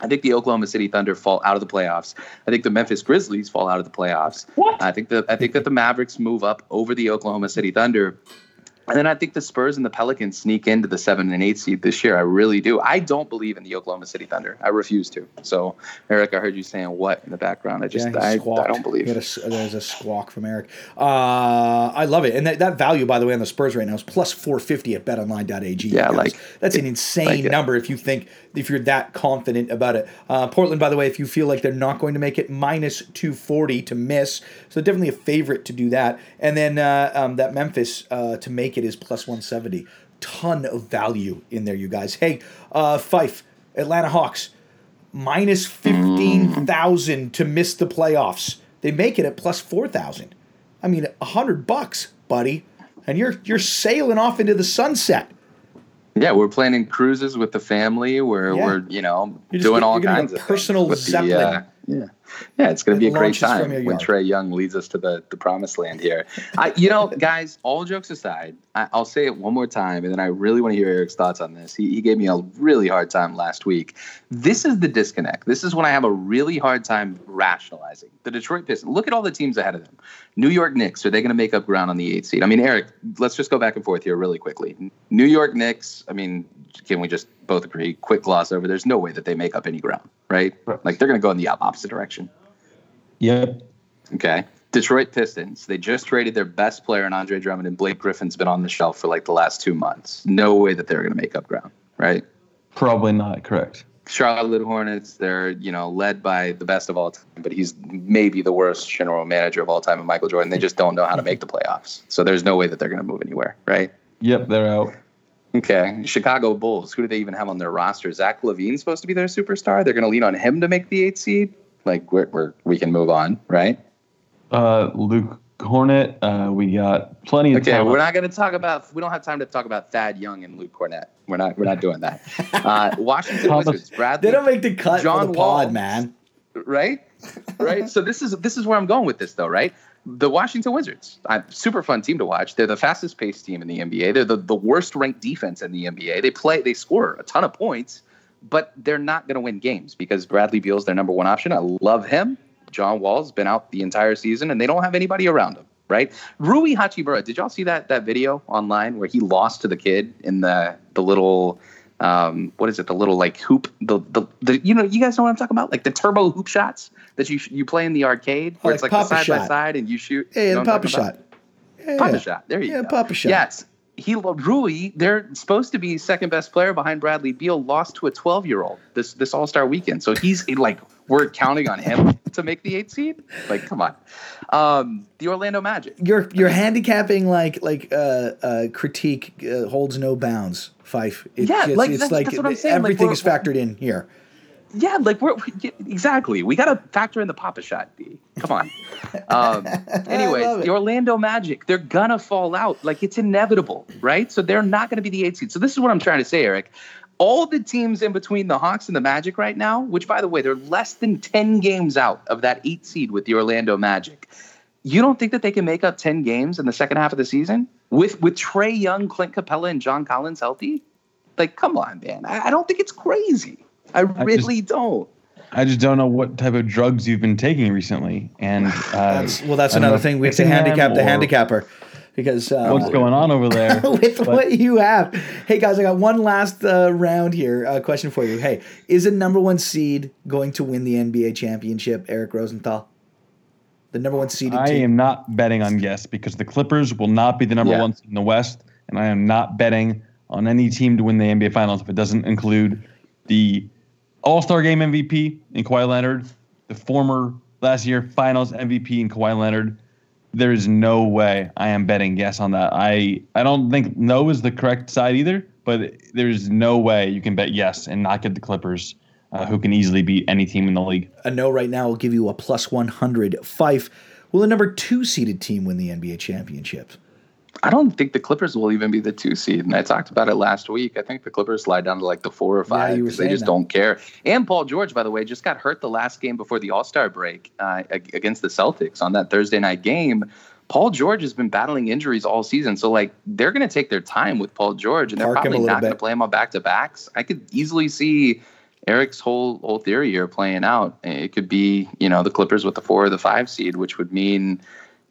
[0.00, 2.14] I think the Oklahoma City Thunder fall out of the playoffs.
[2.46, 4.46] I think the Memphis Grizzlies fall out of the playoffs.
[4.54, 4.80] What?
[4.82, 8.18] I think that I think that the Mavericks move up over the Oklahoma City Thunder.
[8.88, 11.58] And then I think the Spurs and the Pelicans sneak into the seven and eight
[11.58, 12.16] seed this year.
[12.16, 12.80] I really do.
[12.80, 14.56] I don't believe in the Oklahoma City Thunder.
[14.62, 15.26] I refuse to.
[15.42, 15.74] So,
[16.08, 17.82] Eric, I heard you saying what in the background.
[17.82, 18.32] I just, Yeah, I.
[18.32, 19.08] I don't believe.
[19.08, 19.14] A-
[19.48, 20.68] there's a squawk from Eric.
[20.96, 23.86] Uh, I love it, and that, that value, by the way, on the Spurs right
[23.86, 25.88] now is plus four fifty at BetOnline.ag.
[25.88, 29.96] Yeah, like- that's an insane like number if you think if you're that confident about
[29.96, 30.08] it.
[30.28, 32.48] Uh, Portland, by the way, if you feel like they're not going to make it,
[32.50, 36.20] minus two forty to miss, so definitely a favorite to do that.
[36.38, 39.86] And then uh, um, that Memphis uh, to make it is plus one seventy.
[40.20, 42.14] Ton of value in there, you guys.
[42.14, 42.40] Hey,
[42.72, 43.42] uh, Fife,
[43.74, 44.50] Atlanta Hawks
[45.12, 48.56] minus 15,000 to miss the playoffs.
[48.80, 50.34] They make it at plus 4,000.
[50.82, 52.64] I mean, a 100 bucks, buddy.
[53.06, 55.30] And you're you're sailing off into the sunset.
[56.16, 58.20] Yeah, we're planning cruises with the family.
[58.20, 58.64] We're Yeah.
[58.66, 61.06] we're you know You're doing gonna- all you're kinds do a of things personal with
[61.06, 62.04] the, uh, yeah,
[62.58, 64.00] yeah, it's going to be a great time when yard.
[64.00, 66.26] Trae Young leads us to the the promised land here.
[66.58, 70.12] I, you know, guys, all jokes aside, I, I'll say it one more time, and
[70.12, 71.74] then I really want to hear Eric's thoughts on this.
[71.74, 73.96] He, he gave me a really hard time last week.
[74.30, 75.46] This is the disconnect.
[75.46, 78.92] This is when I have a really hard time rationalizing the Detroit Pistons.
[78.92, 79.96] Look at all the teams ahead of them.
[80.36, 82.42] New York Knicks, are they going to make up ground on the eighth seed?
[82.42, 84.76] I mean, Eric, let's just go back and forth here really quickly.
[85.10, 86.44] New York Knicks, I mean,
[86.84, 87.94] can we just both agree?
[87.94, 88.68] Quick gloss over.
[88.68, 90.54] There's no way that they make up any ground, right?
[90.66, 90.84] Right.
[90.84, 92.25] Like they're going to go in the opposite direction.
[93.18, 93.62] Yep.
[94.14, 94.44] Okay.
[94.72, 98.48] Detroit Pistons, they just traded their best player in Andre Drummond, and Blake Griffin's been
[98.48, 100.24] on the shelf for like the last two months.
[100.26, 102.24] No way that they're going to make up ground, right?
[102.74, 103.84] Probably not correct.
[104.06, 108.42] Charlotte Hornets, they're, you know, led by the best of all time, but he's maybe
[108.42, 110.50] the worst general manager of all time, and Michael Jordan.
[110.50, 112.02] They just don't know how to make the playoffs.
[112.08, 113.92] So there's no way that they're going to move anywhere, right?
[114.20, 114.94] Yep, they're out.
[115.54, 116.02] Okay.
[116.04, 118.12] Chicago Bulls, who do they even have on their roster?
[118.12, 119.82] Zach LaVine's supposed to be their superstar.
[119.84, 121.54] They're going to lean on him to make the eight seed.
[121.86, 123.78] Like, we're, we're, we can move on, right?
[124.50, 127.62] Uh, Luke Kornet, uh, we got plenty of time.
[127.62, 127.90] Okay, talent.
[127.90, 128.92] we're not going to talk about.
[128.94, 131.06] We don't have time to talk about Thad Young and Luke Kornet.
[131.26, 131.56] We're not.
[131.58, 132.22] We're not doing that.
[132.52, 133.90] Uh, Washington Thomas- Wizards.
[133.90, 134.28] Bradley.
[134.28, 135.58] They don't make the cut John for the Wall.
[135.64, 136.14] pod, man.
[136.54, 137.00] right?
[137.58, 137.88] Right.
[137.88, 139.72] so this is this is where I'm going with this, though, right?
[140.04, 142.54] The Washington Wizards, uh, super fun team to watch.
[142.56, 144.14] They're the fastest paced team in the NBA.
[144.14, 146.22] They're the, the worst ranked defense in the NBA.
[146.22, 148.02] They play, they score a ton of points,
[148.42, 151.52] but they're not going to win games because Bradley Beal's their number one option.
[151.52, 152.38] I love him.
[152.70, 155.66] John Wall's been out the entire season, and they don't have anybody around him.
[155.88, 157.22] Right, Rui Hachimura.
[157.22, 160.76] Did y'all see that that video online where he lost to the kid in the
[160.94, 161.60] the little
[162.00, 162.86] um, what is it?
[162.86, 165.54] The little like hoop, the, the the you know you guys know what I'm talking
[165.54, 168.74] about, like the turbo hoop shots that you you play in the arcade where Oh,
[168.74, 170.28] it's like like the side by side and you shoot.
[170.34, 171.18] Yeah, you the know I'm Pop-A-Shot.
[171.78, 172.18] Yeah, Papa yeah.
[172.18, 172.48] shot.
[172.48, 172.76] There you go.
[172.76, 172.88] Yeah, go.
[172.88, 173.28] Pop-A-Shot.
[173.30, 173.64] Yes.
[173.96, 178.10] He Rui, they're supposed to be second best player behind Bradley Beal, lost to a
[178.10, 180.02] 12 year old this this All Star weekend.
[180.02, 180.78] So he's like,
[181.08, 183.22] we're counting on him to make the eight seed.
[183.48, 183.94] Like, come on,
[184.50, 185.96] um, the Orlando Magic.
[185.98, 190.70] You're you're handicapping like like uh, uh, critique uh, holds no bounds.
[190.82, 191.26] Fife.
[191.34, 192.74] It, yeah, it's, like it's that's, like that's what I'm saying.
[192.76, 194.08] everything like, is factored in here.
[194.76, 196.42] Yeah, like we're exactly.
[196.42, 197.96] We got to factor in the Pop-A-Shot.
[197.96, 198.18] B.
[198.38, 198.70] Come on.
[199.28, 199.66] Um,
[200.06, 202.82] anyway, the Orlando Magic, they're gonna fall out.
[202.84, 204.30] Like it's inevitable, right?
[204.30, 205.50] So they're not gonna be the eight seed.
[205.50, 206.70] So this is what I'm trying to say, Eric.
[207.18, 210.28] All the teams in between the Hawks and the Magic right now, which by the
[210.28, 214.28] way, they're less than 10 games out of that eight seed with the Orlando Magic.
[214.82, 217.18] You don't think that they can make up 10 games in the second half of
[217.18, 220.82] the season with with Trae Young, Clint Capela, and John Collins healthy?
[221.38, 222.24] Like, come on, man.
[222.26, 223.65] I, I don't think it's crazy.
[223.94, 225.08] I really I just, don't.
[225.52, 229.42] I just don't know what type of drugs you've been taking recently, and uh, that's,
[229.42, 230.18] well, that's another thing.
[230.18, 231.66] We have to handicap the handicapper
[232.16, 235.14] because uh, what's going on over there with but, what you have.
[235.46, 237.66] Hey guys, I got one last uh, round here.
[237.66, 238.38] Uh, question for you.
[238.38, 242.06] Hey, is a number one seed going to win the NBA championship?
[242.08, 242.88] Eric Rosenthal,
[243.92, 244.54] the number one seed.
[244.54, 244.84] I team.
[244.84, 247.82] am not betting on yes because the Clippers will not be the number yeah.
[247.82, 251.18] one seed in the West, and I am not betting on any team to win
[251.18, 252.82] the NBA Finals if it doesn't include
[253.26, 253.68] the
[254.26, 256.26] all Star Game MVP in Kawhi Leonard,
[256.66, 259.78] the former last year Finals MVP in Kawhi Leonard.
[260.34, 262.72] There is no way I am betting yes on that.
[262.72, 267.22] I I don't think no is the correct side either, but there's no way you
[267.22, 268.96] can bet yes and not get the Clippers,
[269.30, 271.08] uh, who can easily beat any team in the league.
[271.24, 273.38] A no right now will give you a plus 100.
[273.44, 273.88] Fife,
[274.32, 276.92] will the number two seeded team win the NBA championship?
[277.62, 279.64] I don't think the Clippers will even be the two seed.
[279.64, 280.96] And I talked about it last week.
[280.98, 283.30] I think the Clippers slide down to like the four or five because yeah, they
[283.30, 283.46] just that.
[283.46, 283.98] don't care.
[284.24, 286.84] And Paul George, by the way, just got hurt the last game before the All
[286.84, 290.24] Star break uh, against the Celtics on that Thursday night game.
[290.68, 292.76] Paul George has been battling injuries all season.
[292.76, 295.80] So, like, they're going to take their time with Paul George and they're probably not
[295.80, 297.08] going to play him on back to backs.
[297.14, 298.42] I could easily see
[298.86, 300.98] Eric's whole whole theory here playing out.
[301.04, 303.98] It could be, you know, the Clippers with the four or the five seed, which
[303.98, 304.60] would mean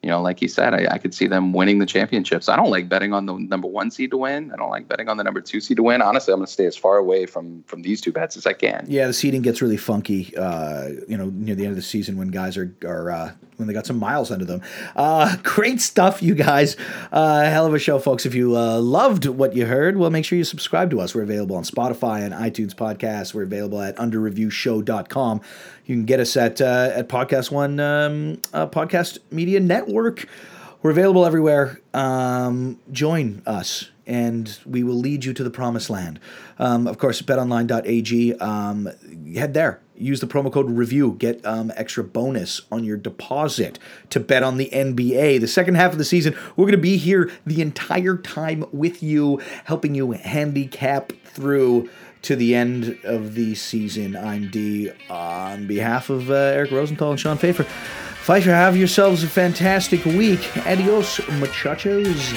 [0.06, 2.48] you know, like he said, I, I, could see them winning the championships.
[2.48, 4.52] I don't like betting on the number one seed to win.
[4.52, 6.04] I don't like betting on the number two seed to win.
[6.04, 8.54] Honestly, I'm going to stay as far away from from these two bets as I
[8.54, 8.86] can.
[8.88, 10.32] Yeah, the seeding gets really funky.
[10.38, 13.68] Uh, you know, near the end of the season when guys are are uh, when
[13.68, 14.62] they got some miles under them.
[14.96, 16.78] Uh, great stuff, you guys.
[17.12, 18.28] Uh, hell of a show, folks.
[18.28, 21.16] If you uh, loved what you heard, well, make sure you subscribe to us.
[21.16, 23.34] We're available on Spotify and iTunes podcasts.
[23.34, 25.42] We're available at underreviewshow.com.
[25.88, 29.95] You can get us at uh, at Podcast One um, Podcast Media Network.
[30.86, 31.80] We're available everywhere.
[31.96, 36.20] Um, join us, and we will lead you to the promised land.
[36.60, 38.36] Um, of course, betonline.ag.
[38.36, 38.90] Um,
[39.34, 39.82] head there.
[39.96, 41.16] Use the promo code review.
[41.18, 43.80] Get um, extra bonus on your deposit
[44.12, 45.40] to bet on the NBA.
[45.40, 49.02] The second half of the season, we're going to be here the entire time with
[49.02, 51.90] you, helping you handicap through
[52.24, 54.16] to the end of the season.
[54.16, 57.66] I'm D on behalf of uh, Eric Rosenthal and Sean Pfeiffer.
[58.26, 60.58] Pfeiffer, have yourselves a fantastic week.
[60.66, 62.34] Adios, muchachos.